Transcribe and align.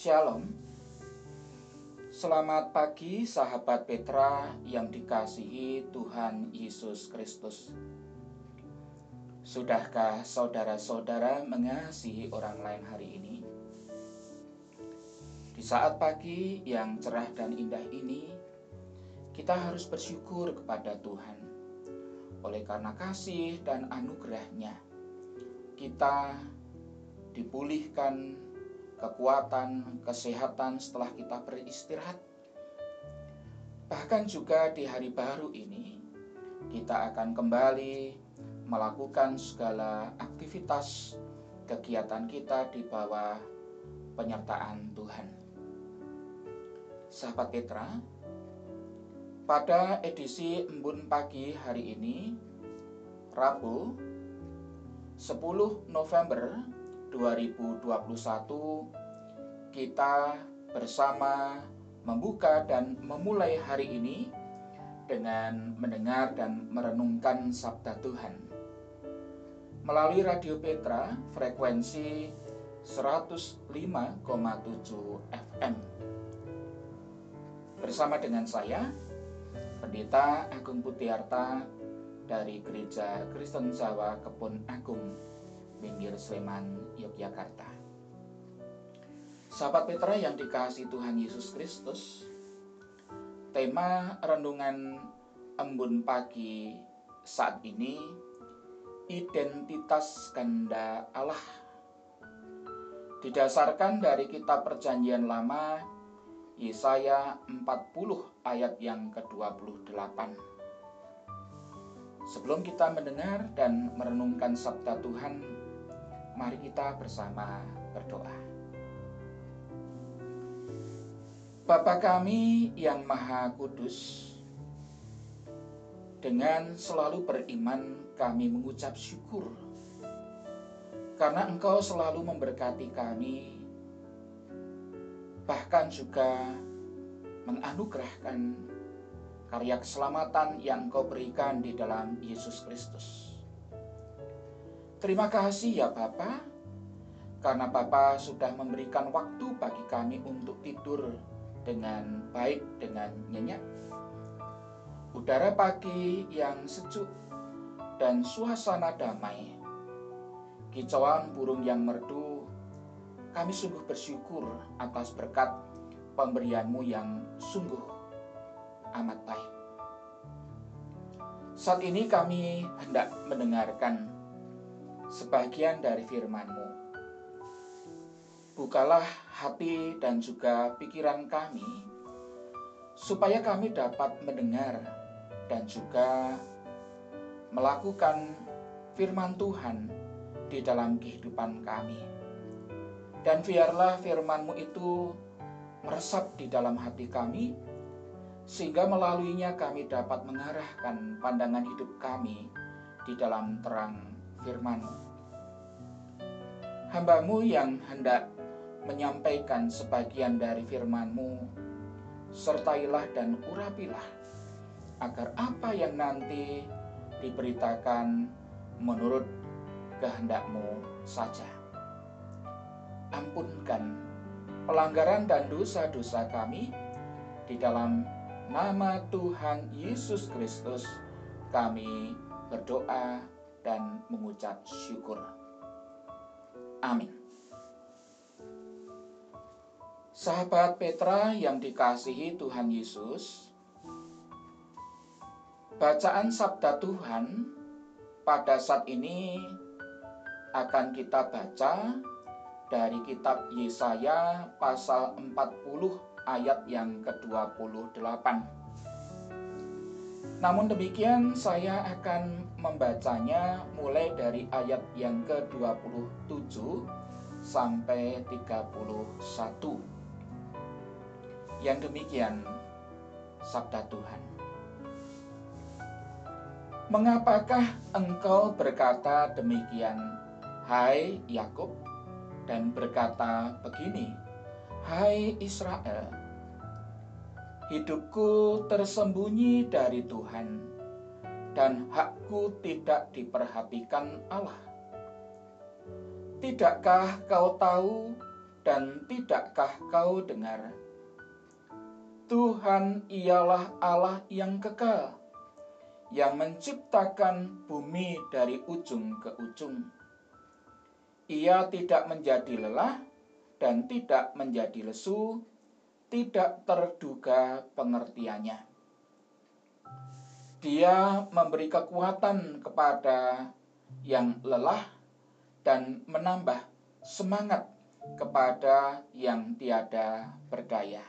Shalom. 0.00 0.48
Selamat 2.08 2.72
pagi 2.72 3.28
sahabat 3.28 3.84
Petra 3.84 4.48
yang 4.64 4.88
dikasihi 4.88 5.92
Tuhan 5.92 6.56
Yesus 6.56 7.12
Kristus. 7.12 7.68
Sudahkah 9.44 10.24
saudara-saudara 10.24 11.44
mengasihi 11.44 12.32
orang 12.32 12.64
lain 12.64 12.82
hari 12.88 13.08
ini? 13.12 13.36
Di 15.52 15.60
saat 15.60 16.00
pagi 16.00 16.64
yang 16.64 16.96
cerah 16.96 17.28
dan 17.36 17.52
indah 17.52 17.84
ini, 17.92 18.24
kita 19.36 19.52
harus 19.52 19.84
bersyukur 19.84 20.56
kepada 20.64 20.96
Tuhan. 20.96 21.38
Oleh 22.40 22.64
karena 22.64 22.96
kasih 22.96 23.60
dan 23.68 23.84
anugerahnya, 23.92 24.80
kita 25.76 26.40
dipulihkan 27.36 28.48
kekuatan, 29.00 30.00
kesehatan 30.04 30.76
setelah 30.76 31.10
kita 31.16 31.40
beristirahat. 31.42 32.20
Bahkan 33.90 34.28
juga 34.28 34.70
di 34.70 34.86
hari 34.86 35.10
baru 35.10 35.50
ini, 35.50 35.98
kita 36.70 37.10
akan 37.10 37.34
kembali 37.34 38.14
melakukan 38.70 39.34
segala 39.34 40.14
aktivitas 40.20 41.18
kegiatan 41.66 42.30
kita 42.30 42.70
di 42.70 42.86
bawah 42.86 43.40
penyertaan 44.14 44.94
Tuhan. 44.94 45.26
Sahabat 47.10 47.50
Petra, 47.50 47.98
pada 49.50 49.98
edisi 50.06 50.62
Embun 50.70 51.10
Pagi 51.10 51.50
hari 51.58 51.98
ini, 51.98 52.38
Rabu 53.34 53.98
10 55.18 55.90
November 55.90 56.62
2021 57.10 57.82
kita 59.74 60.38
bersama 60.70 61.58
membuka 62.06 62.62
dan 62.64 62.96
memulai 63.02 63.58
hari 63.58 63.90
ini 63.90 64.30
dengan 65.10 65.74
mendengar 65.76 66.38
dan 66.38 66.70
merenungkan 66.70 67.50
sabda 67.50 67.98
Tuhan. 67.98 68.34
Melalui 69.82 70.22
Radio 70.22 70.62
Petra 70.62 71.10
frekuensi 71.34 72.30
105,7 72.86 74.22
FM. 75.34 75.74
Bersama 77.80 78.20
dengan 78.22 78.46
saya, 78.46 78.86
Pendeta 79.80 80.46
Agung 80.52 80.84
Putiarta 80.84 81.64
dari 82.28 82.62
Gereja 82.62 83.26
Kristen 83.34 83.72
Jawa 83.74 84.20
Kebun 84.22 84.62
Agung 84.68 85.29
Minggir 85.80 86.14
Sleman, 86.20 86.94
Yogyakarta. 87.00 87.68
Sahabat 89.50 89.90
Petra 89.90 90.14
yang 90.14 90.38
dikasih 90.38 90.86
Tuhan 90.92 91.18
Yesus 91.18 91.50
Kristus, 91.50 92.28
tema 93.50 94.14
renungan 94.22 95.02
embun 95.58 96.06
pagi 96.06 96.78
saat 97.26 97.58
ini 97.66 97.98
identitas 99.10 100.30
ganda 100.30 101.10
Allah. 101.10 101.42
Didasarkan 103.20 104.00
dari 104.00 104.30
kitab 104.30 104.64
Perjanjian 104.64 105.26
Lama 105.26 105.82
Yesaya 106.60 107.40
40 107.48 107.64
ayat 108.44 108.76
yang 108.84 109.08
ke-28. 109.16 110.18
Sebelum 112.30 112.60
kita 112.60 112.92
mendengar 112.92 113.48
dan 113.56 113.90
merenungkan 113.96 114.52
sabda 114.54 115.00
Tuhan, 115.02 115.59
Mari 116.38 116.58
kita 116.62 116.98
bersama 116.98 117.62
berdoa. 117.94 118.36
Bapa 121.64 122.02
kami 122.02 122.74
yang 122.74 123.06
Maha 123.06 123.54
Kudus, 123.54 124.26
dengan 126.20 126.74
selalu 126.74 127.22
beriman 127.24 128.10
kami 128.18 128.52
mengucap 128.52 128.98
syukur 128.98 129.54
karena 131.20 131.46
Engkau 131.46 131.84
selalu 131.84 132.24
memberkati 132.24 132.96
kami, 132.96 133.60
bahkan 135.44 135.92
juga 135.92 136.56
menganugerahkan 137.44 138.56
karya 139.52 139.76
keselamatan 139.76 140.58
yang 140.64 140.88
Engkau 140.88 141.04
berikan 141.04 141.60
di 141.60 141.76
dalam 141.76 142.16
Yesus 142.24 142.64
Kristus. 142.64 143.29
Terima 145.00 145.32
kasih 145.32 145.80
ya 145.80 145.88
Bapak, 145.88 146.44
karena 147.40 147.72
Bapak 147.72 148.20
sudah 148.20 148.52
memberikan 148.52 149.08
waktu 149.08 149.48
bagi 149.56 149.80
kami 149.88 150.20
untuk 150.20 150.60
tidur 150.60 151.16
dengan 151.64 152.28
baik, 152.36 152.60
dengan 152.76 153.08
nyenyak. 153.32 153.64
Udara 155.16 155.56
pagi 155.56 156.28
yang 156.28 156.68
sejuk 156.68 157.08
dan 157.96 158.20
suasana 158.20 158.92
damai. 158.92 159.56
Kicauan 160.68 161.32
burung 161.32 161.64
yang 161.64 161.80
merdu, 161.80 162.44
kami 163.32 163.56
sungguh 163.56 163.80
bersyukur 163.88 164.52
atas 164.76 165.16
berkat 165.16 165.48
pemberianmu 166.12 166.84
yang 166.84 167.24
sungguh 167.40 167.88
amat 169.00 169.16
baik. 169.24 169.50
Saat 171.56 171.80
ini 171.88 172.04
kami 172.04 172.68
hendak 172.84 173.16
mendengarkan 173.24 174.19
sebagian 175.10 175.82
dari 175.82 176.06
firman-Mu. 176.06 176.66
Bukalah 178.54 179.02
hati 179.34 179.98
dan 179.98 180.22
juga 180.22 180.78
pikiran 180.78 181.26
kami, 181.26 181.66
supaya 182.94 183.42
kami 183.42 183.74
dapat 183.74 184.22
mendengar 184.22 184.78
dan 185.50 185.66
juga 185.66 186.38
melakukan 187.50 188.38
firman 188.94 189.34
Tuhan 189.34 189.90
di 190.46 190.62
dalam 190.62 191.02
kehidupan 191.02 191.66
kami. 191.66 191.98
Dan 193.26 193.42
biarlah 193.42 193.98
firman-Mu 193.98 194.54
itu 194.54 195.10
meresap 195.82 196.38
di 196.38 196.46
dalam 196.46 196.78
hati 196.78 197.10
kami, 197.10 197.50
sehingga 198.46 198.86
melaluinya 198.86 199.58
kami 199.58 199.90
dapat 199.90 200.22
mengarahkan 200.22 201.18
pandangan 201.18 201.66
hidup 201.66 201.90
kami 201.98 202.46
di 203.08 203.18
dalam 203.18 203.58
terang 203.64 204.19
firman 204.44 205.10
Hambamu 206.90 207.46
yang 207.46 207.78
hendak 207.86 208.26
menyampaikan 208.82 209.70
sebagian 209.70 210.42
dari 210.42 210.66
firmanmu, 210.66 211.38
sertailah 212.34 213.06
dan 213.14 213.38
urapilah, 213.46 214.02
agar 214.98 215.30
apa 215.38 215.70
yang 215.70 215.94
nanti 215.94 216.66
diberitakan 217.22 218.26
menurut 218.82 219.22
kehendakmu 220.02 220.82
saja. 221.06 221.46
Ampunkan 223.14 223.94
pelanggaran 224.66 225.30
dan 225.30 225.46
dosa-dosa 225.46 226.26
kami 226.34 226.74
di 227.46 227.54
dalam 227.54 228.02
nama 228.50 228.98
Tuhan 229.14 229.62
Yesus 229.78 230.26
Kristus. 230.34 230.82
Kami 231.54 232.18
berdoa 232.50 233.22
dan 233.60 234.00
mengucap 234.08 234.60
syukur. 234.66 235.20
Amin. 236.80 237.12
Sahabat 240.16 240.76
Petra 240.76 241.32
yang 241.32 241.56
dikasihi 241.56 242.36
Tuhan 242.36 242.68
Yesus, 242.68 243.48
bacaan 245.80 246.28
sabda 246.28 246.76
Tuhan 246.76 247.48
pada 248.20 248.60
saat 248.60 248.84
ini 248.84 249.40
akan 250.52 250.92
kita 250.92 251.30
baca 251.32 251.96
dari 252.68 252.98
kitab 253.08 253.48
Yesaya 253.56 254.44
pasal 254.60 255.16
40 255.16 256.20
ayat 256.28 256.68
yang 256.68 257.00
ke-28. 257.00 258.59
Namun 260.40 260.72
demikian 260.72 261.36
saya 261.36 261.84
akan 262.00 262.48
membacanya 262.56 263.60
mulai 263.76 264.08
dari 264.16 264.48
ayat 264.48 264.80
yang 264.96 265.20
ke-27 265.28 266.56
sampai 267.44 268.24
31. 268.24 268.72
Yang 271.60 271.78
demikian 271.84 272.40
sabda 273.44 273.84
Tuhan. 273.92 274.20
Mengapakah 276.88 277.76
engkau 277.92 278.56
berkata 278.56 279.36
demikian, 279.36 280.00
hai 280.64 281.20
Yakub, 281.28 281.76
dan 282.48 282.72
berkata 282.72 283.60
begini, 283.60 284.08
hai 284.88 285.36
Israel? 285.36 286.19
Hidupku 287.70 288.66
tersembunyi 288.66 289.70
dari 289.70 290.02
Tuhan, 290.02 290.58
dan 291.54 291.86
hakku 291.94 292.50
tidak 292.66 293.14
diperhatikan 293.14 294.18
Allah. 294.26 294.58
Tidakkah 296.42 297.22
kau 297.30 297.54
tahu 297.62 298.18
dan 298.66 299.06
tidakkah 299.06 299.78
kau 299.86 300.18
dengar? 300.18 300.74
Tuhan 302.26 303.06
ialah 303.06 303.70
Allah 303.78 304.18
yang 304.26 304.58
kekal, 304.58 305.14
yang 306.10 306.42
menciptakan 306.42 307.70
bumi 307.70 308.18
dari 308.34 308.58
ujung 308.66 309.14
ke 309.22 309.30
ujung. 309.38 309.86
Ia 311.30 311.70
tidak 311.70 312.10
menjadi 312.10 312.66
lelah 312.66 312.98
dan 313.62 313.86
tidak 313.86 314.34
menjadi 314.34 314.90
lesu, 314.90 315.46
tidak 316.10 316.66
terduga 316.66 317.64
pengertiannya. 317.78 318.58
Dia 320.60 321.24
memberi 321.32 321.72
kekuatan 321.72 322.60
kepada 322.60 323.48
yang 324.04 324.42
lelah 324.44 324.84
dan 325.64 326.04
menambah 326.04 326.60
semangat 327.00 327.64
kepada 328.20 329.00
yang 329.16 329.56
tiada 329.56 330.36
berdaya 330.52 331.00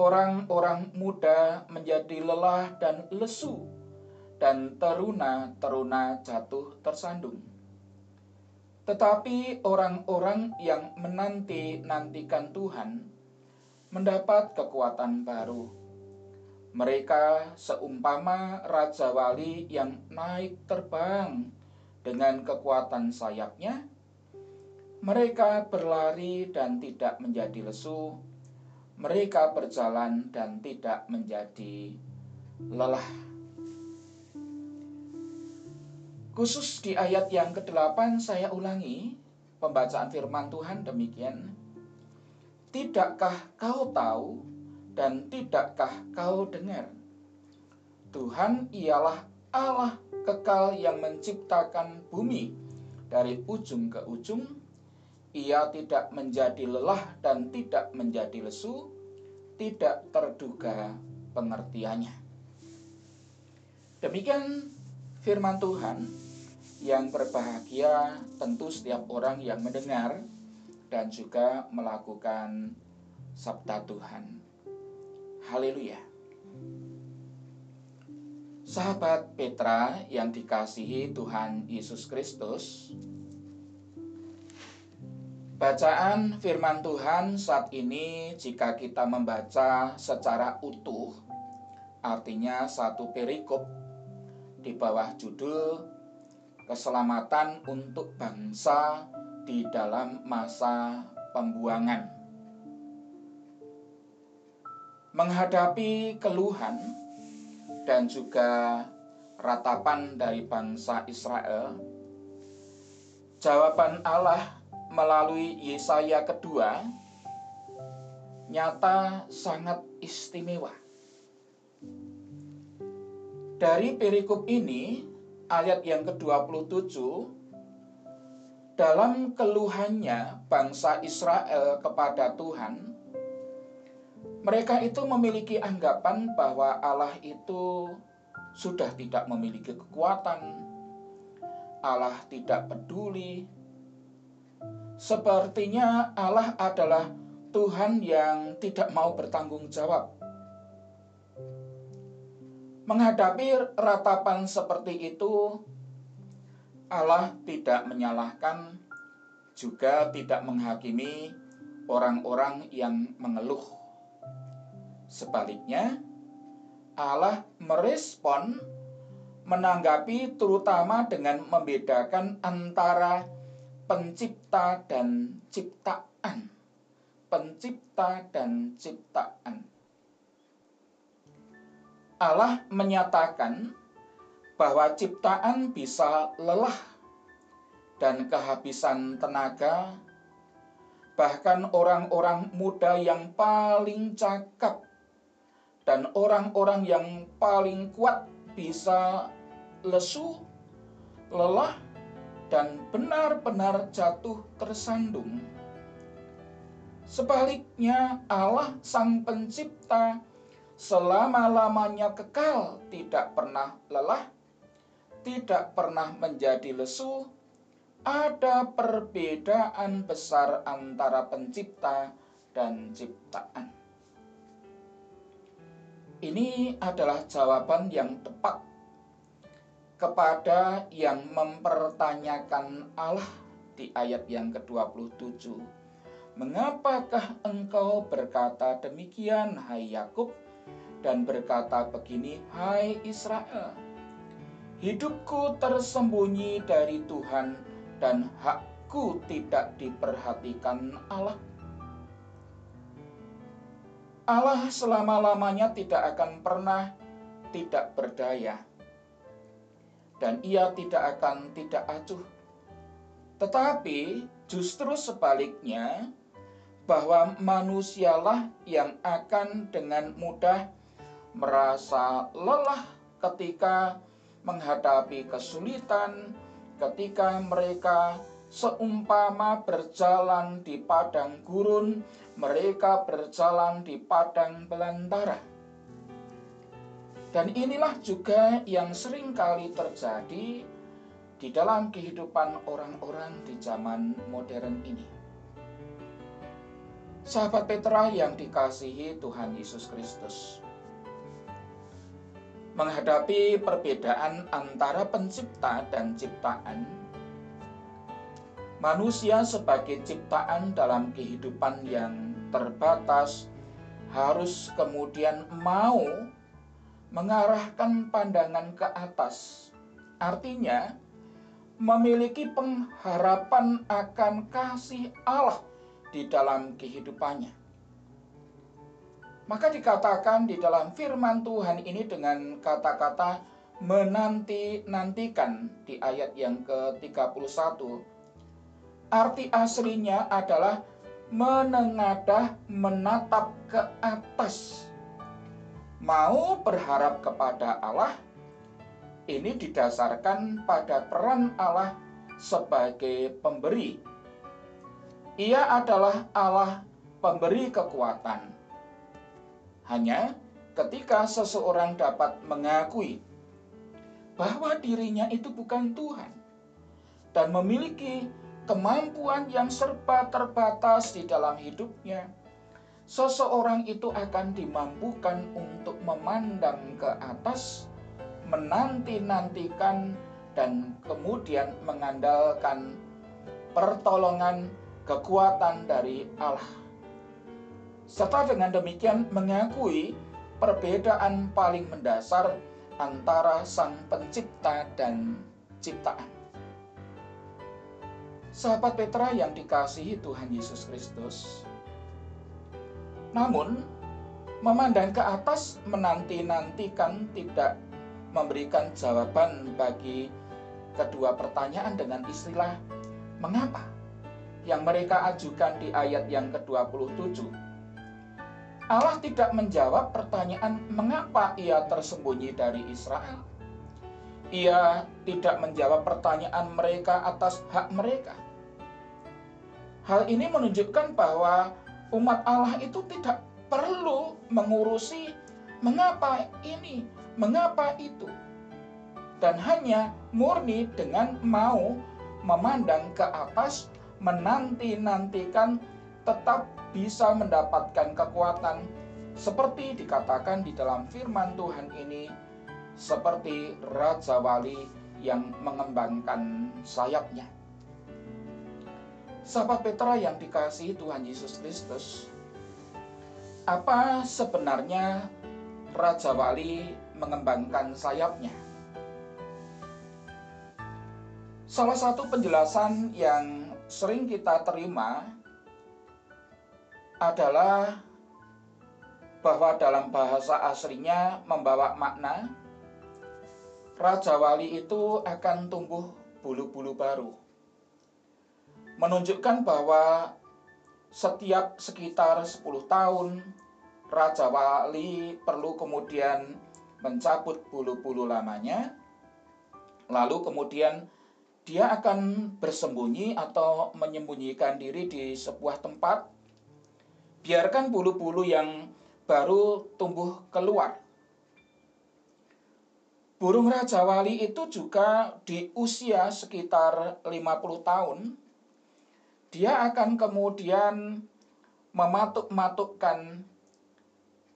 orang-orang 0.00 0.88
muda 0.96 1.68
menjadi 1.68 2.24
lelah 2.24 2.72
dan 2.80 3.04
lesu, 3.12 3.68
dan 4.40 4.80
teruna-teruna 4.80 6.24
jatuh 6.24 6.80
tersandung. 6.80 7.49
Tetapi 8.90 9.62
orang-orang 9.62 10.58
yang 10.58 10.98
menanti-nantikan 10.98 12.50
Tuhan 12.50 12.98
mendapat 13.94 14.58
kekuatan 14.58 15.22
baru. 15.22 15.70
Mereka 16.74 17.54
seumpama 17.54 18.66
raja 18.66 19.14
wali 19.14 19.70
yang 19.70 19.94
naik 20.10 20.66
terbang 20.66 21.54
dengan 22.02 22.42
kekuatan 22.42 23.14
sayapnya. 23.14 23.86
Mereka 25.06 25.70
berlari 25.70 26.50
dan 26.50 26.82
tidak 26.82 27.22
menjadi 27.22 27.70
lesu, 27.70 28.18
mereka 28.98 29.54
berjalan 29.54 30.34
dan 30.34 30.58
tidak 30.58 31.06
menjadi 31.06 31.94
lelah. 32.58 33.29
Khusus 36.30 36.78
di 36.80 36.94
ayat 36.94 37.26
yang 37.34 37.50
ke-8 37.50 38.22
saya 38.22 38.54
ulangi 38.54 39.18
pembacaan 39.58 40.08
firman 40.08 40.46
Tuhan 40.48 40.86
demikian. 40.86 41.52
Tidakkah 42.70 43.54
kau 43.58 43.90
tahu 43.90 44.38
dan 44.94 45.26
tidakkah 45.26 45.90
kau 46.14 46.46
dengar? 46.46 46.86
Tuhan 48.14 48.70
ialah 48.70 49.26
Allah 49.50 49.98
kekal 50.22 50.78
yang 50.78 51.02
menciptakan 51.02 52.06
bumi 52.10 52.54
dari 53.10 53.42
ujung 53.50 53.90
ke 53.90 54.06
ujung 54.06 54.60
ia 55.30 55.70
tidak 55.70 56.10
menjadi 56.10 56.66
lelah 56.66 57.14
dan 57.22 57.54
tidak 57.54 57.94
menjadi 57.94 58.50
lesu, 58.50 58.90
tidak 59.54 60.10
terduga 60.10 60.90
pengertiannya. 61.38 62.10
Demikian 64.02 64.74
firman 65.20 65.60
Tuhan 65.60 66.08
yang 66.80 67.12
berbahagia 67.12 68.16
tentu 68.40 68.72
setiap 68.72 69.04
orang 69.12 69.44
yang 69.44 69.60
mendengar 69.60 70.24
dan 70.88 71.12
juga 71.12 71.68
melakukan 71.68 72.72
sabda 73.36 73.84
Tuhan. 73.84 74.24
Haleluya. 75.52 76.00
Sahabat 78.64 79.36
Petra 79.36 80.08
yang 80.08 80.32
dikasihi 80.32 81.12
Tuhan 81.12 81.68
Yesus 81.68 82.08
Kristus, 82.08 82.94
Bacaan 85.60 86.40
firman 86.40 86.80
Tuhan 86.80 87.36
saat 87.36 87.68
ini 87.76 88.32
jika 88.40 88.72
kita 88.80 89.04
membaca 89.04 89.92
secara 90.00 90.56
utuh 90.64 91.12
artinya 92.00 92.64
satu 92.64 93.12
perikop 93.12 93.79
di 94.60 94.76
bawah 94.76 95.16
judul 95.16 95.80
keselamatan 96.68 97.64
untuk 97.66 98.14
bangsa 98.14 99.08
di 99.42 99.66
dalam 99.74 100.22
masa 100.22 101.02
pembuangan. 101.34 102.06
Menghadapi 105.10 106.22
keluhan 106.22 106.78
dan 107.82 108.06
juga 108.06 108.86
ratapan 109.42 110.14
dari 110.14 110.46
bangsa 110.46 111.02
Israel, 111.10 111.74
jawaban 113.42 114.04
Allah 114.06 114.60
melalui 114.94 115.58
Yesaya 115.58 116.22
kedua 116.22 116.86
nyata 118.50 119.26
sangat 119.30 119.82
istimewa. 120.02 120.74
Dari 123.60 123.92
perikop 123.92 124.48
ini, 124.48 125.04
ayat 125.52 125.84
yang 125.84 126.08
ke-27, 126.08 126.96
dalam 128.80 129.36
keluhannya 129.36 130.48
bangsa 130.48 131.04
Israel 131.04 131.76
kepada 131.84 132.32
Tuhan, 132.40 132.88
mereka 134.40 134.80
itu 134.80 135.04
memiliki 135.04 135.60
anggapan 135.60 136.32
bahwa 136.32 136.80
Allah 136.80 137.12
itu 137.20 137.92
sudah 138.56 138.88
tidak 138.96 139.28
memiliki 139.28 139.76
kekuatan, 139.76 140.40
Allah 141.84 142.16
tidak 142.32 142.64
peduli, 142.72 143.44
Sepertinya 145.00 146.12
Allah 146.12 146.52
adalah 146.60 147.08
Tuhan 147.56 148.04
yang 148.04 148.60
tidak 148.60 148.92
mau 148.92 149.16
bertanggung 149.16 149.72
jawab. 149.72 150.19
Menghadapi 152.90 153.78
ratapan 153.78 154.50
seperti 154.50 155.14
itu, 155.14 155.62
Allah 156.90 157.38
tidak 157.46 157.86
menyalahkan, 157.86 158.82
juga 159.54 160.10
tidak 160.10 160.42
menghakimi 160.42 161.30
orang-orang 161.86 162.66
yang 162.74 163.14
mengeluh. 163.14 163.62
Sebaliknya, 165.06 166.02
Allah 166.98 167.46
merespon, 167.62 168.58
menanggapi 169.46 170.34
terutama 170.34 171.06
dengan 171.06 171.46
membedakan 171.46 172.42
antara 172.42 173.22
pencipta 173.86 174.82
dan 174.90 175.38
ciptaan. 175.54 176.50
Pencipta 177.30 178.26
dan 178.34 178.74
ciptaan. 178.74 179.62
Allah 182.20 182.60
menyatakan 182.68 183.72
bahwa 184.60 184.92
ciptaan 184.92 185.72
bisa 185.72 186.28
lelah 186.36 186.76
dan 187.96 188.28
kehabisan 188.28 189.16
tenaga, 189.16 189.96
bahkan 191.16 191.64
orang-orang 191.72 192.52
muda 192.52 193.00
yang 193.00 193.32
paling 193.32 194.12
cakap 194.20 194.84
dan 195.88 196.12
orang-orang 196.12 196.84
yang 196.84 197.24
paling 197.40 197.88
kuat 197.96 198.28
bisa 198.52 199.32
lesu, 199.80 200.44
lelah, 201.32 201.72
dan 202.52 202.84
benar-benar 202.92 203.88
jatuh 203.96 204.44
tersandung. 204.60 205.40
Sebaliknya, 207.08 208.20
Allah 208.28 208.76
Sang 208.84 209.24
Pencipta 209.24 210.20
selama-lamanya 210.80 212.16
kekal, 212.16 212.80
tidak 212.88 213.36
pernah 213.36 213.76
lelah, 213.92 214.24
tidak 215.20 215.76
pernah 215.76 216.08
menjadi 216.16 216.72
lesu. 216.72 217.28
Ada 218.00 218.64
perbedaan 218.72 220.08
besar 220.08 220.64
antara 220.64 221.28
Pencipta 221.28 222.08
dan 222.56 222.96
ciptaan. 222.96 223.68
Ini 226.24 226.80
adalah 226.80 227.28
jawaban 227.28 227.92
yang 227.92 228.24
tepat 228.24 228.64
kepada 230.00 230.88
yang 230.88 231.28
mempertanyakan 231.28 232.88
Allah 232.96 233.28
di 233.76 233.92
ayat 233.92 234.24
yang 234.32 234.48
ke-27. 234.48 235.60
Mengapakah 236.40 237.36
engkau 237.44 238.08
berkata 238.08 238.80
demikian, 238.80 239.60
hai 239.60 239.92
Yakub, 239.92 240.32
dan 241.00 241.24
berkata 241.24 241.88
begini, 241.88 242.40
hai 242.52 243.00
Israel? 243.04 243.72
Hidupku 244.80 245.60
tersembunyi 245.60 246.64
dari 246.64 247.04
Tuhan 247.04 247.56
dan 248.00 248.32
hakku 248.40 249.20
tidak 249.28 249.76
diperhatikan 249.76 250.96
Allah. 251.12 251.36
Allah 254.24 254.70
selama-lamanya 254.72 255.74
tidak 255.76 256.16
akan 256.16 256.40
pernah 256.40 256.96
tidak 257.50 257.92
berdaya 257.98 258.62
dan 260.20 260.38
ia 260.44 260.70
tidak 260.72 261.18
akan 261.18 261.50
tidak 261.52 261.84
acuh. 261.88 262.22
Tetapi 263.40 264.28
justru 264.48 264.92
sebaliknya, 264.96 266.12
bahwa 266.90 267.38
manusialah 267.38 268.50
yang 268.66 268.98
akan 269.06 269.70
dengan 269.70 270.10
mudah 270.18 270.66
merasa 271.34 272.30
lelah 272.34 272.82
ketika 273.20 274.00
menghadapi 274.42 275.28
kesulitan, 275.28 276.34
ketika 276.80 277.38
mereka 277.44 278.18
seumpama 278.50 279.62
berjalan 279.62 280.64
di 280.66 280.82
padang 280.82 281.46
gurun, 281.46 282.02
mereka 282.34 283.06
berjalan 283.06 283.86
di 283.86 284.00
padang 284.00 284.66
belantara. 284.66 285.38
Dan 287.30 287.54
inilah 287.54 288.02
juga 288.02 288.58
yang 288.66 288.90
sering 288.90 289.30
kali 289.30 289.70
terjadi 289.70 290.66
di 291.40 291.48
dalam 291.54 291.94
kehidupan 291.94 292.66
orang-orang 292.66 293.38
di 293.46 293.54
zaman 293.62 294.18
modern 294.34 294.82
ini. 294.82 295.06
Sahabat 297.22 297.70
Petra 297.70 298.10
yang 298.10 298.34
dikasihi 298.34 299.22
Tuhan 299.22 299.54
Yesus 299.54 299.86
Kristus, 299.94 300.58
menghadapi 302.74 303.58
perbedaan 303.58 304.46
antara 304.54 305.06
pencipta 305.06 305.84
dan 305.90 306.14
ciptaan, 306.14 306.86
manusia 308.80 309.42
sebagai 309.44 310.00
ciptaan 310.06 310.72
dalam 310.72 311.12
kehidupan 311.12 311.84
yang 311.84 312.32
terbatas 312.50 313.50
harus 314.10 314.74
kemudian 314.74 315.46
mau 315.62 316.02
mengarahkan 317.10 318.10
pandangan 318.10 318.74
ke 318.74 318.86
atas. 318.86 319.68
Artinya, 320.22 320.94
memiliki 321.80 322.44
pengharapan 322.52 323.82
akan 323.88 324.46
kasih 324.52 325.10
Allah 325.24 325.64
di 326.12 326.28
dalam 326.28 326.76
kehidupannya. 326.76 327.59
Maka 329.50 329.66
dikatakan 329.74 330.46
di 330.46 330.62
dalam 330.62 330.94
firman 330.94 331.42
Tuhan 331.42 331.82
ini 331.82 332.06
dengan 332.06 332.62
kata-kata 332.62 333.42
menanti-nantikan 333.82 335.66
di 335.82 335.98
ayat 335.98 336.38
yang 336.38 336.62
ke-31. 336.62 337.82
Arti 339.10 339.50
aslinya 339.50 340.30
adalah 340.30 340.86
menengadah 341.34 342.54
menatap 342.70 343.50
ke 343.66 343.82
atas 343.98 344.86
mau 346.00 346.56
berharap 346.64 347.20
kepada 347.20 347.76
Allah 347.84 348.16
ini 349.28 349.54
didasarkan 349.54 350.64
pada 350.64 351.06
peran 351.06 351.54
Allah 351.60 351.94
sebagai 352.40 353.36
pemberi. 353.44 354.00
Ia 355.36 355.78
adalah 355.78 356.26
Allah 356.34 356.82
pemberi 357.20 357.68
kekuatan. 357.70 358.59
Hanya 359.90 360.38
ketika 360.78 361.26
seseorang 361.26 361.98
dapat 361.98 362.38
mengakui 362.46 363.18
bahwa 364.38 364.78
dirinya 364.78 365.26
itu 365.34 365.50
bukan 365.50 365.90
Tuhan 365.98 366.30
dan 367.34 367.50
memiliki 367.50 368.30
kemampuan 368.70 369.50
yang 369.50 369.66
serba 369.66 370.30
terbatas 370.30 371.10
di 371.10 371.26
dalam 371.26 371.58
hidupnya, 371.58 372.30
seseorang 373.10 373.82
itu 373.90 374.14
akan 374.14 374.54
dimampukan 374.54 375.42
untuk 375.58 375.98
memandang 376.06 376.94
ke 376.94 377.10
atas, 377.18 377.90
menanti-nantikan, 378.46 380.14
dan 380.54 380.94
kemudian 381.02 381.74
mengandalkan 381.82 382.94
pertolongan 383.74 384.70
kekuatan 385.02 385.90
dari 385.90 386.30
Allah. 386.38 386.78
Serta 388.10 388.42
dengan 388.42 388.74
demikian 388.74 389.30
mengakui 389.30 390.18
perbedaan 390.58 391.46
paling 391.54 391.86
mendasar 391.86 392.58
antara 392.98 393.62
Sang 393.62 393.94
Pencipta 394.10 394.82
dan 394.98 395.38
ciptaan. 395.78 396.26
Sahabat 398.50 398.98
Petra 398.98 399.30
yang 399.30 399.54
dikasihi 399.54 400.18
Tuhan 400.18 400.50
Yesus 400.50 400.90
Kristus, 400.90 401.62
namun, 403.30 403.78
memandang 404.58 405.14
ke 405.14 405.22
atas 405.22 405.78
menanti-nantikan 405.86 407.30
tidak 407.30 407.78
memberikan 408.34 408.90
jawaban 408.98 409.70
bagi 409.78 410.34
kedua 410.98 411.38
pertanyaan 411.38 411.94
dengan 411.94 412.26
istilah 412.26 412.74
mengapa 413.38 413.86
yang 414.66 414.82
mereka 414.82 415.30
ajukan 415.30 415.78
di 415.78 415.94
ayat 415.94 416.26
yang 416.26 416.50
ke-27. 416.50 417.59
Allah 418.90 419.22
tidak 419.22 419.54
menjawab 419.54 420.10
pertanyaan 420.10 420.82
mengapa 420.90 421.54
ia 421.54 421.86
tersembunyi 421.86 422.50
dari 422.58 422.82
Israel. 422.90 423.38
Ia 424.50 425.06
tidak 425.22 425.62
menjawab 425.62 426.02
pertanyaan 426.02 426.74
mereka 426.74 427.22
atas 427.22 427.62
hak 427.70 427.94
mereka. 427.94 428.34
Hal 430.10 430.26
ini 430.26 430.50
menunjukkan 430.50 431.14
bahwa 431.14 431.70
umat 432.10 432.42
Allah 432.42 432.82
itu 432.82 432.98
tidak 433.06 433.46
perlu 433.70 434.34
mengurusi 434.50 435.38
mengapa 435.86 436.50
ini, 436.66 437.06
mengapa 437.38 437.94
itu. 437.94 438.26
Dan 439.38 439.54
hanya 439.62 440.10
murni 440.34 440.90
dengan 440.98 441.38
mau 441.46 441.94
memandang 442.42 443.14
ke 443.14 443.22
atas, 443.22 443.86
menanti-nantikan 444.18 445.78
tetap 446.30 446.70
bisa 446.94 447.34
mendapatkan 447.34 448.14
kekuatan 448.14 448.86
seperti 449.34 449.98
dikatakan 449.98 450.62
di 450.62 450.70
dalam 450.78 451.10
firman 451.10 451.58
Tuhan 451.58 451.90
ini 451.98 452.30
seperti 452.94 453.74
Raja 453.82 454.38
Wali 454.38 454.86
yang 455.18 455.50
mengembangkan 455.58 456.70
sayapnya. 456.86 457.50
Sahabat 459.42 459.82
Petra 459.82 460.14
yang 460.14 460.38
dikasihi 460.38 460.94
Tuhan 460.94 461.26
Yesus 461.26 461.58
Kristus, 461.58 462.30
apa 463.66 464.22
sebenarnya 464.22 465.26
Raja 465.90 466.30
Wali 466.30 466.94
mengembangkan 467.18 467.90
sayapnya? 467.98 468.54
Salah 471.66 471.98
satu 471.98 472.30
penjelasan 472.30 473.14
yang 473.14 473.74
sering 473.90 474.30
kita 474.30 474.62
terima 474.62 475.40
adalah 477.20 478.00
bahwa 479.44 479.76
dalam 479.76 480.08
bahasa 480.08 480.56
aslinya 480.72 481.44
membawa 481.44 481.92
makna 481.96 482.48
Raja 484.00 484.40
Wali 484.40 484.80
itu 484.80 485.20
akan 485.20 485.68
tumbuh 485.68 486.08
bulu-bulu 486.40 486.96
baru. 486.96 487.36
Menunjukkan 488.96 489.60
bahwa 489.60 490.32
setiap 491.12 491.76
sekitar 491.76 492.40
10 492.40 492.64
tahun 492.88 493.44
Raja 494.08 494.48
Wali 494.48 495.36
perlu 495.44 495.76
kemudian 495.76 496.56
mencabut 497.04 497.60
bulu-bulu 497.68 498.24
lamanya 498.24 498.96
lalu 500.10 500.42
kemudian 500.42 501.06
dia 501.64 501.92
akan 501.92 502.50
bersembunyi 502.58 503.38
atau 503.38 503.94
menyembunyikan 503.94 504.80
diri 504.80 505.06
di 505.06 505.38
sebuah 505.38 505.80
tempat 505.80 506.39
biarkan 507.40 507.88
bulu-bulu 507.88 508.44
yang 508.44 508.88
baru 509.24 509.88
tumbuh 509.96 510.44
keluar 510.52 511.00
Burung 513.40 513.72
Raja 513.72 514.04
Wali 514.04 514.44
itu 514.44 514.68
juga 514.68 515.32
di 515.48 515.72
usia 515.72 516.28
sekitar 516.28 517.24
50 517.24 517.32
tahun 517.80 518.18
dia 519.48 519.80
akan 519.88 520.20
kemudian 520.20 521.24
mematuk-matukkan 521.90 523.42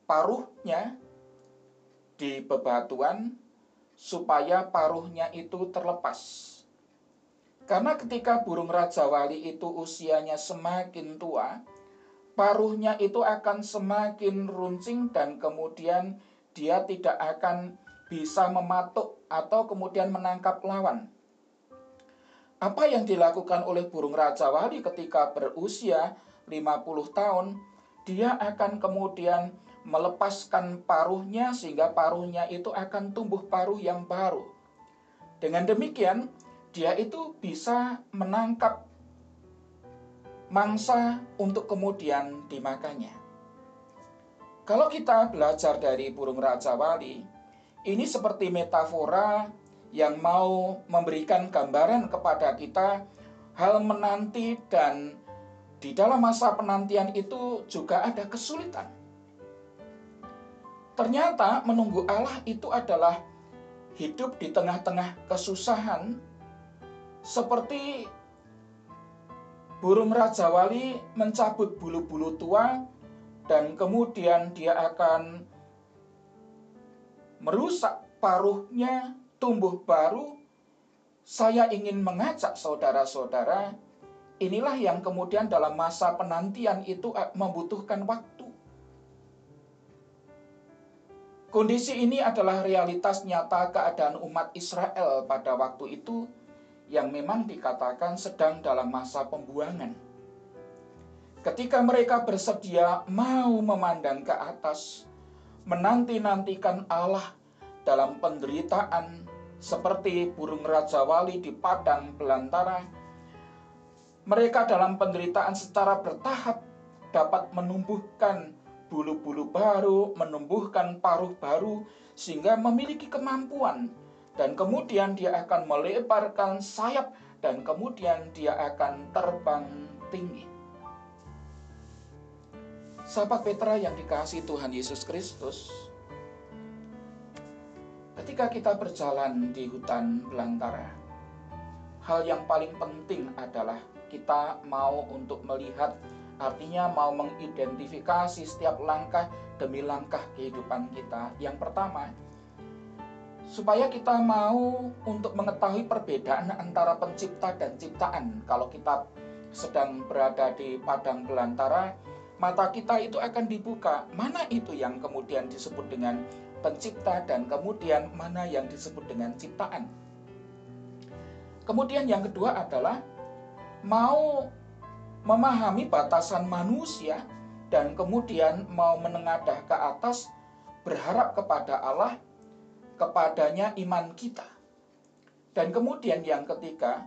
paruhnya 0.07 0.95
di 2.15 2.39
bebatuan 2.45 3.35
supaya 3.99 4.63
paruhnya 4.69 5.33
itu 5.35 5.67
terlepas. 5.75 6.51
Karena 7.65 7.97
ketika 7.97 8.45
burung 8.45 8.69
Raja 8.71 9.09
Wali 9.09 9.49
itu 9.49 9.67
usianya 9.67 10.37
semakin 10.37 11.17
tua, 11.17 11.59
paruhnya 12.35 12.99
itu 12.99 13.23
akan 13.23 13.63
semakin 13.63 14.51
runcing 14.51 15.11
dan 15.15 15.39
kemudian 15.39 16.19
dia 16.55 16.83
tidak 16.87 17.19
akan 17.19 17.79
bisa 18.11 18.47
mematuk 18.51 19.19
atau 19.27 19.67
kemudian 19.67 20.11
menangkap 20.11 20.63
lawan. 20.63 21.11
Apa 22.63 22.87
yang 22.87 23.03
dilakukan 23.03 23.67
oleh 23.67 23.91
burung 23.91 24.15
Raja 24.15 24.49
Wali 24.51 24.79
ketika 24.81 25.35
berusia 25.35 26.15
50 26.47 27.11
tahun, 27.11 27.47
dia 28.07 28.37
akan 28.39 28.79
kemudian 28.79 29.53
melepaskan 29.85 30.81
paruhnya 30.89 31.53
sehingga 31.53 31.93
paruhnya 31.93 32.49
itu 32.49 32.73
akan 32.73 33.13
tumbuh 33.13 33.45
paruh 33.51 33.77
yang 33.77 34.09
baru. 34.09 34.49
Dengan 35.43 35.69
demikian, 35.69 36.33
dia 36.73 36.97
itu 36.97 37.37
bisa 37.37 38.01
menangkap 38.17 38.87
mangsa 40.53 41.21
untuk 41.41 41.69
kemudian 41.69 42.45
dimakannya. 42.49 43.13
Kalau 44.65 44.89
kita 44.89 45.29
belajar 45.29 45.77
dari 45.77 46.09
burung 46.09 46.41
raja 46.41 46.73
wali, 46.73 47.21
ini 47.85 48.05
seperti 48.09 48.49
metafora 48.49 49.53
yang 49.93 50.17
mau 50.19 50.81
memberikan 50.89 51.53
gambaran 51.53 52.09
kepada 52.09 52.57
kita 52.57 53.05
hal 53.55 53.79
menanti 53.85 54.57
dan 54.73 55.21
di 55.79 55.93
dalam 55.93 56.19
masa 56.25 56.57
penantian 56.57 57.13
itu 57.13 57.63
juga 57.69 58.03
ada 58.03 58.25
kesulitan. 58.25 58.89
Ternyata 60.97 61.61
menunggu 61.69 62.09
Allah 62.09 62.41
itu 62.49 62.73
adalah 62.73 63.21
hidup 64.01 64.41
di 64.41 64.49
tengah-tengah 64.49 65.29
kesusahan 65.29 66.17
seperti 67.21 68.09
burung 69.85 70.17
raja 70.17 70.49
wali 70.49 70.97
mencabut 71.13 71.77
bulu-bulu 71.77 72.41
tua 72.41 72.89
dan 73.45 73.77
kemudian 73.77 74.57
dia 74.57 74.73
akan 74.81 75.45
merusak 77.45 78.01
paruhnya 78.17 79.13
tumbuh 79.37 79.85
baru. 79.85 80.41
Saya 81.21 81.69
ingin 81.69 82.01
mengajak 82.01 82.57
saudara-saudara 82.57 83.77
inilah 84.41 84.73
yang 84.81 85.05
kemudian 85.05 85.53
dalam 85.53 85.77
masa 85.77 86.17
penantian 86.17 86.81
itu 86.89 87.13
membutuhkan 87.37 88.09
waktu. 88.09 88.49
Kondisi 91.53 92.01
ini 92.01 92.25
adalah 92.25 92.65
realitas 92.65 93.21
nyata 93.29 93.69
keadaan 93.69 94.17
umat 94.17 94.49
Israel 94.57 95.29
pada 95.29 95.53
waktu 95.61 96.01
itu 96.01 96.25
yang 96.95 97.11
memang 97.11 97.51
dikatakan 97.51 98.15
sedang 98.15 98.63
dalam 98.63 98.87
masa 98.87 99.27
pembuangan. 99.27 99.91
Ketika 101.43 101.83
mereka 101.83 102.23
bersedia 102.23 103.03
mau 103.11 103.51
memandang 103.59 104.23
ke 104.23 104.31
atas, 104.31 105.03
menanti-nantikan 105.67 106.87
Allah 106.87 107.35
dalam 107.83 108.23
penderitaan 108.23 109.27
seperti 109.59 110.31
burung 110.31 110.63
raja 110.63 111.03
wali 111.03 111.43
di 111.43 111.51
padang 111.51 112.15
belantara, 112.15 112.81
mereka 114.25 114.65
dalam 114.65 114.97
penderitaan 114.97 115.53
secara 115.53 116.01
bertahap 116.01 116.63
dapat 117.13 117.51
menumbuhkan 117.53 118.55
bulu-bulu 118.89 119.51
baru, 119.51 120.15
menumbuhkan 120.15 121.03
paruh 121.03 121.35
baru, 121.43 121.83
sehingga 122.15 122.55
memiliki 122.55 123.11
kemampuan. 123.11 123.91
Dan 124.35 124.59
kemudian 124.59 125.15
dia 125.15 125.47
akan 125.47 125.71
melebarkan 125.71 126.59
sayap 126.59 127.15
dan 127.39 127.63
kemudian 127.63 128.35
dia 128.35 128.59
akan 128.59 129.15
terbang 129.15 129.67
tinggi. 130.11 130.45
Sahabat 133.05 133.45
Petra 133.45 133.77
yang 133.77 133.95
dikasih 133.95 134.43
Tuhan 134.49 134.73
Yesus 134.73 135.05
Kristus, 135.05 135.69
ketika 138.19 138.49
kita 138.49 138.73
berjalan 138.81 139.53
di 139.53 139.69
hutan 139.69 140.25
belantara, 140.27 140.89
hal 142.03 142.25
yang 142.25 142.49
paling 142.49 142.73
penting 142.81 143.29
adalah 143.37 143.79
kita 144.09 144.59
mau 144.65 145.05
untuk 145.13 145.45
melihat 145.45 145.95
Artinya 146.43 146.91
mau 146.91 147.15
mengidentifikasi 147.15 148.43
setiap 148.43 148.83
langkah 148.83 149.31
demi 149.63 149.87
langkah 149.87 150.23
kehidupan 150.35 150.91
kita. 150.91 151.31
Yang 151.39 151.63
pertama, 151.63 152.11
supaya 153.45 153.93
kita 153.93 154.17
mau 154.25 154.89
untuk 155.05 155.37
mengetahui 155.37 155.85
perbedaan 155.85 156.49
antara 156.57 156.97
pencipta 156.97 157.53
dan 157.57 157.77
ciptaan. 157.77 158.45
Kalau 158.49 158.73
kita 158.73 159.05
sedang 159.55 160.03
berada 160.09 160.51
di 160.57 160.81
padang 160.81 161.29
belantara, 161.29 161.95
mata 162.41 162.73
kita 162.73 162.99
itu 162.99 163.21
akan 163.21 163.45
dibuka. 163.47 164.09
Mana 164.17 164.49
itu 164.49 164.73
yang 164.73 164.99
kemudian 164.99 165.47
disebut 165.47 165.87
dengan 165.93 166.25
pencipta 166.65 167.21
dan 167.29 167.45
kemudian 167.45 168.09
mana 168.17 168.49
yang 168.49 168.65
disebut 168.67 169.05
dengan 169.05 169.37
ciptaan. 169.37 169.87
Kemudian 171.65 172.09
yang 172.09 172.25
kedua 172.25 172.65
adalah 172.65 173.01
mau 173.85 174.49
memahami 175.25 175.89
batasan 175.89 176.45
manusia 176.49 177.25
dan 177.73 177.97
kemudian 177.97 178.69
mau 178.69 179.01
menengadah 179.01 179.65
ke 179.65 179.77
atas 179.77 180.29
berharap 180.85 181.33
kepada 181.33 181.81
Allah 181.81 182.21
kepadanya 182.95 183.75
iman 183.79 184.15
kita. 184.15 184.47
Dan 185.55 185.71
kemudian 185.71 186.27
yang 186.27 186.43
ketiga, 186.47 187.07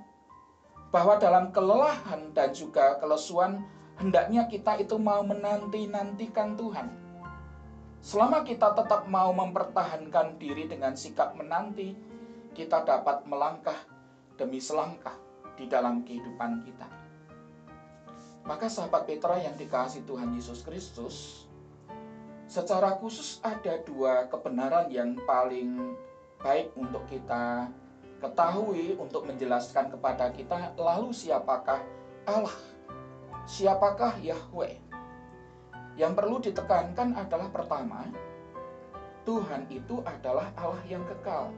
bahwa 0.88 1.20
dalam 1.20 1.52
kelelahan 1.52 2.32
dan 2.32 2.56
juga 2.56 2.96
kelesuan 3.00 3.60
hendaknya 4.00 4.48
kita 4.48 4.80
itu 4.80 4.96
mau 4.96 5.20
menanti-nantikan 5.26 6.56
Tuhan. 6.56 6.88
Selama 8.00 8.46
kita 8.48 8.72
tetap 8.72 9.10
mau 9.10 9.36
mempertahankan 9.36 10.40
diri 10.40 10.70
dengan 10.70 10.96
sikap 10.96 11.36
menanti, 11.36 11.92
kita 12.56 12.88
dapat 12.88 13.28
melangkah 13.28 13.76
demi 14.40 14.64
selangkah 14.64 15.18
di 15.60 15.68
dalam 15.68 16.06
kehidupan 16.06 16.64
kita. 16.64 16.88
Maka 18.48 18.72
sahabat 18.72 19.04
Petra 19.04 19.36
yang 19.44 19.60
dikasih 19.60 20.08
Tuhan 20.08 20.32
Yesus 20.32 20.64
Kristus, 20.64 21.47
secara 22.48 22.96
khusus 22.96 23.44
ada 23.44 23.78
dua 23.84 24.32
kebenaran 24.32 24.88
yang 24.88 25.20
paling 25.28 25.96
baik 26.40 26.72
untuk 26.80 27.04
kita 27.12 27.68
ketahui 28.18 28.98
untuk 28.98 29.28
menjelaskan 29.28 29.94
kepada 29.94 30.34
kita 30.34 30.74
lalu 30.80 31.14
siapakah 31.14 31.84
Allah? 32.26 32.58
Siapakah 33.48 34.20
Yahweh? 34.20 34.80
Yang 35.96 36.14
perlu 36.14 36.38
ditekankan 36.44 37.16
adalah 37.16 37.50
pertama, 37.52 38.06
Tuhan 39.28 39.68
itu 39.68 40.04
adalah 40.04 40.52
Allah 40.56 40.84
yang 40.88 41.04
kekal. 41.04 41.52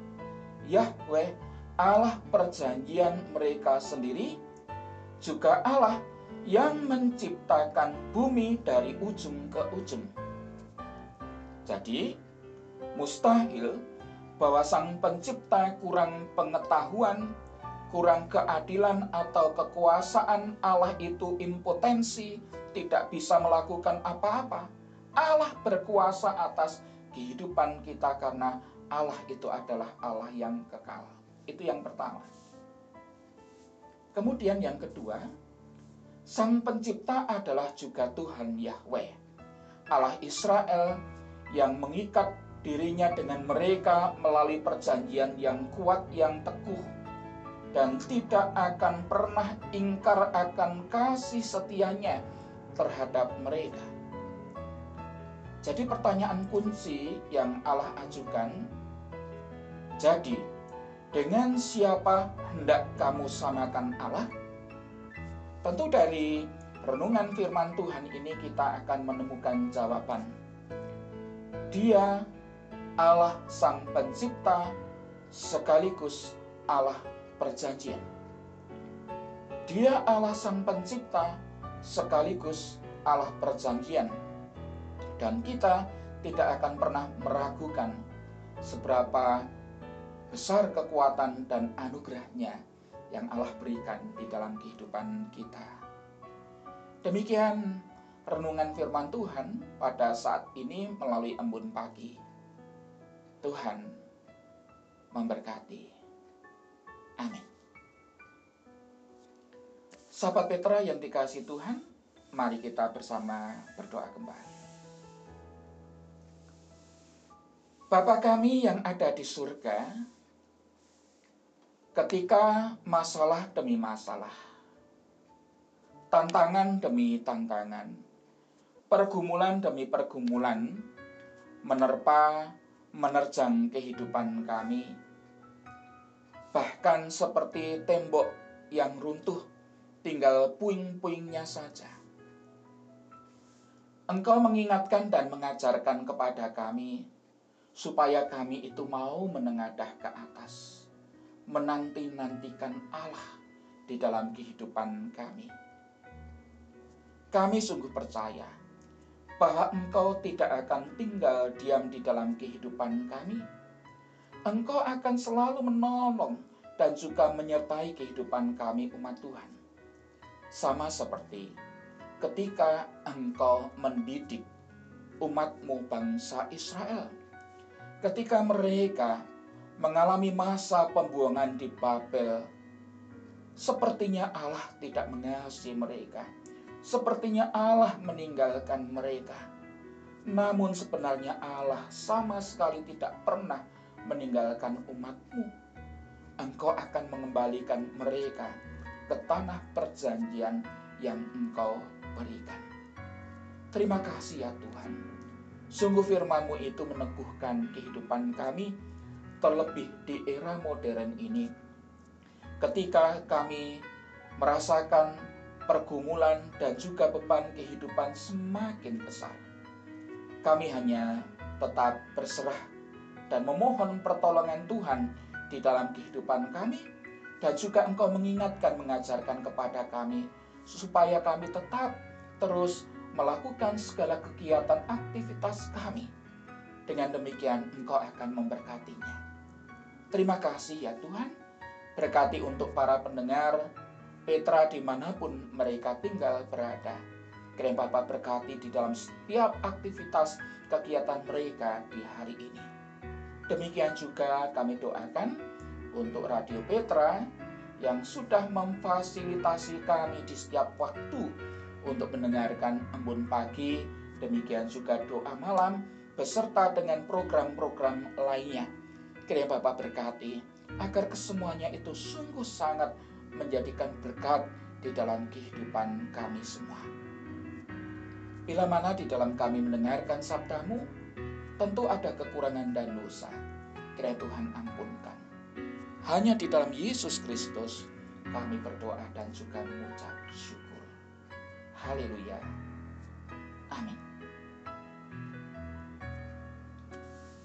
Yahweh 0.69 1.33
Allah 1.79 2.19
perjanjian 2.27 3.31
mereka 3.31 3.79
sendiri, 3.79 4.35
juga 5.23 5.63
Allah 5.63 6.03
yang 6.43 6.75
menciptakan 6.87 7.95
bumi 8.11 8.59
dari 8.63 8.95
ujung 8.99 9.47
ke 9.47 9.63
ujung. 9.75 10.28
Jadi, 11.69 12.17
mustahil 12.97 13.77
bahwa 14.41 14.65
Sang 14.65 14.97
Pencipta 14.97 15.77
kurang 15.77 16.25
pengetahuan, 16.33 17.29
kurang 17.93 18.25
keadilan, 18.25 19.05
atau 19.13 19.53
kekuasaan 19.53 20.57
Allah 20.65 20.97
itu 20.97 21.37
impotensi, 21.37 22.41
tidak 22.73 23.13
bisa 23.13 23.37
melakukan 23.37 24.01
apa-apa. 24.01 24.65
Allah 25.13 25.53
berkuasa 25.61 26.33
atas 26.33 26.81
kehidupan 27.13 27.85
kita 27.85 28.17
karena 28.17 28.57
Allah 28.89 29.17
itu 29.29 29.45
adalah 29.45 29.93
Allah 30.01 30.33
yang 30.33 30.65
kekal. 30.73 31.05
Itu 31.45 31.61
yang 31.69 31.85
pertama. 31.85 32.25
Kemudian 34.17 34.57
yang 34.57 34.81
kedua, 34.81 35.21
Sang 36.25 36.61
pencipta 36.61 37.25
adalah 37.25 37.73
juga 37.73 38.09
Tuhan 38.13 38.57
Yahweh, 38.57 39.09
Allah 39.89 40.13
Israel 40.21 41.18
yang 41.55 41.81
mengikat 41.81 42.35
dirinya 42.61 43.09
dengan 43.15 43.47
mereka 43.47 44.13
melalui 44.19 44.59
perjanjian 44.59 45.39
yang 45.39 45.71
kuat 45.79 46.03
yang 46.11 46.43
teguh 46.43 46.83
dan 47.71 48.01
tidak 48.01 48.49
akan 48.57 49.05
pernah 49.05 49.49
ingkar 49.71 50.33
akan 50.33 50.89
kasih 50.89 51.45
setianya 51.45 52.19
terhadap 52.73 53.29
mereka. 53.45 53.81
Jadi 55.59 55.83
pertanyaan 55.85 56.47
kunci 56.47 57.19
yang 57.29 57.59
Allah 57.67 57.91
ajukan, 58.07 58.63
jadi 59.99 60.39
dengan 61.11 61.59
siapa 61.59 62.31
hendak 62.55 62.87
kamu 62.95 63.27
samakan 63.27 63.91
Allah? 63.99 64.29
Tentu 65.59 65.91
dari 65.91 66.47
renungan 66.87 67.35
firman 67.35 67.75
Tuhan 67.75 68.07
ini 68.07 68.31
kita 68.39 68.79
akan 68.81 68.99
menemukan 69.03 69.67
jawaban. 69.75 70.23
Dia 71.69 72.25
Allah 72.97 73.37
Sang 73.45 73.85
Pencipta 73.93 74.73
sekaligus 75.29 76.33
Allah 76.65 76.97
perjanjian. 77.37 78.01
Dia 79.69 80.01
Allah 80.09 80.33
Sang 80.33 80.65
Pencipta 80.65 81.37
sekaligus 81.85 82.81
Allah 83.05 83.29
perjanjian. 83.37 84.09
Dan 85.21 85.45
kita 85.45 85.85
tidak 86.25 86.57
akan 86.57 86.73
pernah 86.81 87.05
meragukan 87.21 87.93
seberapa 88.65 89.45
besar 90.33 90.73
kekuatan 90.73 91.45
dan 91.45 91.69
anugerahnya 91.77 92.57
yang 93.13 93.29
Allah 93.29 93.53
berikan 93.61 94.01
di 94.17 94.25
dalam 94.25 94.57
kehidupan 94.57 95.29
kita. 95.33 95.65
Demikian 97.05 97.77
renungan 98.29 98.71
firman 98.77 99.09
Tuhan 99.09 99.59
pada 99.81 100.13
saat 100.13 100.45
ini 100.53 100.93
melalui 100.93 101.33
embun 101.35 101.73
pagi. 101.73 102.15
Tuhan 103.41 103.87
memberkati. 105.11 105.83
Amin. 107.19 107.45
Sahabat 110.09 110.51
Petra 110.51 110.83
yang 110.83 110.99
dikasih 110.99 111.47
Tuhan, 111.47 111.79
mari 112.35 112.59
kita 112.59 112.91
bersama 112.91 113.55
berdoa 113.79 114.09
kembali. 114.11 114.57
Bapa 117.89 118.21
kami 118.21 118.69
yang 118.69 118.85
ada 118.85 119.09
di 119.15 119.25
surga, 119.25 119.97
ketika 121.97 122.77
masalah 122.85 123.49
demi 123.49 123.73
masalah, 123.73 124.35
tantangan 126.13 126.77
demi 126.77 127.17
tantangan, 127.25 128.08
pergumulan 128.89 129.61
demi 129.61 129.85
pergumulan 129.85 130.73
menerpa, 131.61 132.49
menerjang 132.89 133.69
kehidupan 133.69 134.49
kami, 134.49 134.89
bahkan 136.49 137.05
seperti 137.13 137.85
tembok 137.85 138.33
yang 138.73 138.97
runtuh 138.97 139.45
tinggal 140.01 140.57
puing-puingnya 140.57 141.45
saja. 141.45 141.85
Engkau 144.09 144.41
mengingatkan 144.41 145.13
dan 145.13 145.29
mengajarkan 145.29 146.01
kepada 146.09 146.49
kami 146.49 147.05
supaya 147.77 148.25
kami 148.25 148.73
itu 148.73 148.89
mau 148.89 149.29
menengadah 149.29 150.01
ke 150.01 150.09
atas, 150.09 150.89
menanti-nantikan 151.45 152.89
Allah 152.89 153.37
di 153.85 154.01
dalam 154.01 154.33
kehidupan 154.33 155.13
kami. 155.13 155.45
Kami 157.29 157.61
sungguh 157.61 157.93
percaya 157.93 158.68
bahwa 159.39 159.71
Engkau 159.71 160.19
tidak 160.19 160.67
akan 160.67 160.85
tinggal 160.99 161.49
diam 161.57 161.87
di 161.87 162.03
dalam 162.03 162.35
kehidupan 162.35 163.07
kami. 163.07 163.39
Engkau 164.43 164.83
akan 164.83 165.15
selalu 165.15 165.63
menolong 165.63 166.37
dan 166.79 166.95
juga 166.95 167.31
menyertai 167.35 167.95
kehidupan 167.95 168.55
kami 168.55 168.87
umat 168.95 169.19
Tuhan 169.19 169.49
sama 170.47 170.87
seperti 170.87 171.51
ketika 172.19 172.87
engkau 173.07 173.71
mendidik 173.79 174.43
umatmu 175.23 175.87
bangsa 175.87 176.47
Israel. 176.51 177.07
Ketika 177.99 178.39
mereka 178.43 179.23
mengalami 179.79 180.31
masa 180.31 180.87
pembuangan 180.91 181.59
di 181.59 181.67
Babel, 181.67 182.43
sepertinya 183.55 184.31
Allah 184.31 184.71
tidak 184.79 185.11
mengasihi 185.11 185.75
mereka. 185.75 186.23
Sepertinya 186.79 187.51
Allah 187.51 187.99
meninggalkan 187.99 188.87
mereka. 188.87 189.35
Namun 190.23 190.71
sebenarnya 190.71 191.39
Allah 191.39 191.83
sama 191.91 192.39
sekali 192.39 192.83
tidak 192.87 193.19
pernah 193.27 193.59
meninggalkan 194.07 194.79
umatmu. 194.87 195.45
Engkau 196.39 196.71
akan 196.71 197.03
mengembalikan 197.11 197.83
mereka 197.99 198.47
ke 199.11 199.15
tanah 199.27 199.59
perjanjian 199.75 200.63
yang 201.03 201.19
Engkau 201.35 201.83
berikan. 202.15 202.61
Terima 203.75 203.99
kasih 203.99 204.47
ya 204.47 204.51
Tuhan. 204.55 204.91
Sungguh 205.69 206.01
firman-Mu 206.01 206.57
itu 206.63 206.81
meneguhkan 206.87 207.69
kehidupan 207.75 208.33
kami, 208.33 208.73
terlebih 209.37 209.85
di 210.07 210.25
era 210.25 210.57
modern 210.57 211.13
ini. 211.21 211.45
Ketika 212.57 213.21
kami 213.29 213.77
merasakan 214.41 215.28
pergumulan 215.69 216.41
dan 216.57 216.73
juga 216.81 217.13
beban 217.13 217.45
kehidupan 217.53 218.17
semakin 218.17 218.97
besar. 219.05 219.37
Kami 220.41 220.65
hanya 220.73 221.21
tetap 221.61 222.01
berserah 222.17 222.57
dan 223.29 223.45
memohon 223.45 224.01
pertolongan 224.01 224.65
Tuhan 224.65 225.13
di 225.53 225.61
dalam 225.61 225.93
kehidupan 225.93 226.49
kami 226.49 226.81
dan 227.37 227.53
juga 227.53 227.85
engkau 227.85 228.09
mengingatkan 228.09 228.81
mengajarkan 228.81 229.45
kepada 229.45 229.85
kami 229.93 230.25
supaya 230.65 231.21
kami 231.21 231.45
tetap 231.53 231.93
terus 232.41 232.89
melakukan 233.13 233.77
segala 233.77 234.17
kegiatan 234.25 234.81
aktivitas 234.89 235.69
kami. 235.77 236.09
Dengan 236.89 237.13
demikian 237.13 237.69
engkau 237.77 238.01
akan 238.01 238.33
memberkatinya. 238.33 239.13
Terima 240.09 240.41
kasih 240.41 240.89
ya 240.89 240.97
Tuhan. 240.97 241.29
Berkati 241.93 242.41
untuk 242.41 242.73
para 242.73 242.97
pendengar 243.05 243.61
Petra 244.29 244.69
di 244.69 244.77
mana 244.77 245.09
pun 245.17 245.49
mereka 245.57 245.97
tinggal 246.05 246.45
berada. 246.53 246.93
Kiranya 247.57 247.89
Bapak 247.89 248.13
berkati 248.13 248.61
di 248.61 248.69
dalam 248.69 248.93
setiap 248.93 249.57
aktivitas 249.65 250.37
kegiatan 250.69 251.25
mereka 251.25 251.81
di 251.89 252.05
hari 252.13 252.37
ini. 252.37 252.61
Demikian 253.49 253.97
juga 253.97 254.53
kami 254.53 254.77
doakan 254.77 255.33
untuk 255.97 256.29
Radio 256.29 256.61
Petra 256.69 257.25
yang 257.81 258.05
sudah 258.05 258.45
memfasilitasi 258.53 259.81
kami 259.89 260.21
di 260.29 260.37
setiap 260.37 260.77
waktu 260.77 261.33
untuk 261.89 262.13
mendengarkan 262.13 262.85
embun 262.93 263.25
pagi, 263.25 263.81
demikian 264.21 264.69
juga 264.69 265.01
doa 265.09 265.33
malam, 265.41 265.81
beserta 266.13 266.69
dengan 266.77 267.01
program-program 267.09 268.13
lainnya. 268.13 268.69
Kiranya 269.25 269.57
Bapak 269.57 269.81
berkati, 269.81 270.45
agar 270.77 271.09
kesemuanya 271.09 271.73
itu 271.73 271.97
sungguh 271.97 272.45
sangat 272.45 272.93
menjadikan 273.39 273.89
berkat 274.03 274.43
di 274.83 274.91
dalam 274.91 275.31
kehidupan 275.31 276.11
kami 276.11 276.43
semua. 276.43 276.79
Bila 278.43 278.65
mana 278.67 278.91
di 278.97 279.05
dalam 279.07 279.39
kami 279.39 279.63
mendengarkan 279.63 280.19
sabdamu, 280.19 280.83
tentu 281.61 281.85
ada 281.85 282.11
kekurangan 282.17 282.73
dan 282.73 282.97
dosa. 282.97 283.29
Kiranya 283.95 284.17
Tuhan 284.19 284.45
ampunkan. 284.55 285.17
Hanya 286.07 286.33
di 286.33 286.47
dalam 286.47 286.71
Yesus 286.71 287.21
Kristus 287.23 287.85
kami 288.31 288.57
berdoa 288.63 289.03
dan 289.13 289.29
juga 289.35 289.61
mengucap 289.61 290.15
syukur. 290.31 290.83
Haleluya. 291.77 292.39
Amin. 293.69 293.97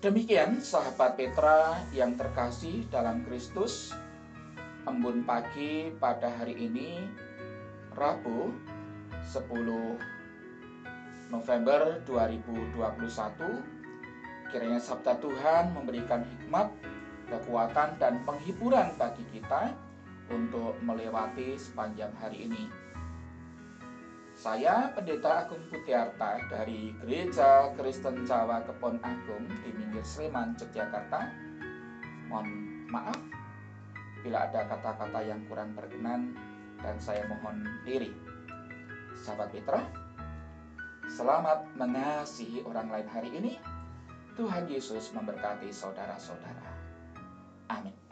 Demikian 0.04 0.60
sahabat 0.60 1.16
Petra 1.16 1.80
yang 1.96 2.16
terkasih 2.20 2.84
dalam 2.92 3.24
Kristus, 3.24 3.92
embun 4.84 5.24
pagi 5.24 5.88
pada 5.96 6.28
hari 6.28 6.52
ini 6.60 7.08
Rabu 7.96 8.52
10 9.32 9.48
November 11.32 12.04
2021 12.04 12.76
kiranya 14.52 14.76
sabda 14.76 15.16
Tuhan 15.24 15.72
memberikan 15.72 16.20
hikmat 16.28 16.68
kekuatan 17.32 17.96
dan 17.96 18.20
penghiburan 18.28 18.92
bagi 19.00 19.24
kita 19.32 19.72
untuk 20.28 20.76
melewati 20.84 21.56
sepanjang 21.56 22.12
hari 22.20 22.44
ini. 22.44 22.68
Saya 24.36 24.92
Pendeta 24.92 25.46
Agung 25.46 25.64
Putiarta 25.72 26.36
dari 26.52 26.92
Gereja 27.00 27.72
Kristen 27.78 28.28
Jawa 28.28 28.60
Kepon 28.68 29.00
Agung 29.00 29.48
di 29.62 29.70
Minggir 29.72 30.04
Sleman, 30.04 30.58
Yogyakarta. 30.58 31.32
Mohon 32.28 32.48
maaf 32.90 33.43
bila 34.24 34.48
ada 34.48 34.64
kata-kata 34.64 35.20
yang 35.20 35.44
kurang 35.44 35.76
berkenan 35.76 36.32
dan 36.80 36.96
saya 36.96 37.28
mohon 37.28 37.60
diri. 37.84 38.08
Sahabat 39.20 39.52
Petra, 39.52 39.84
selamat 41.12 41.68
mengasihi 41.76 42.64
orang 42.64 42.88
lain 42.88 43.08
hari 43.12 43.30
ini. 43.36 43.52
Tuhan 44.34 44.66
Yesus 44.66 45.12
memberkati 45.14 45.70
saudara-saudara. 45.70 46.66
Amin. 47.70 48.03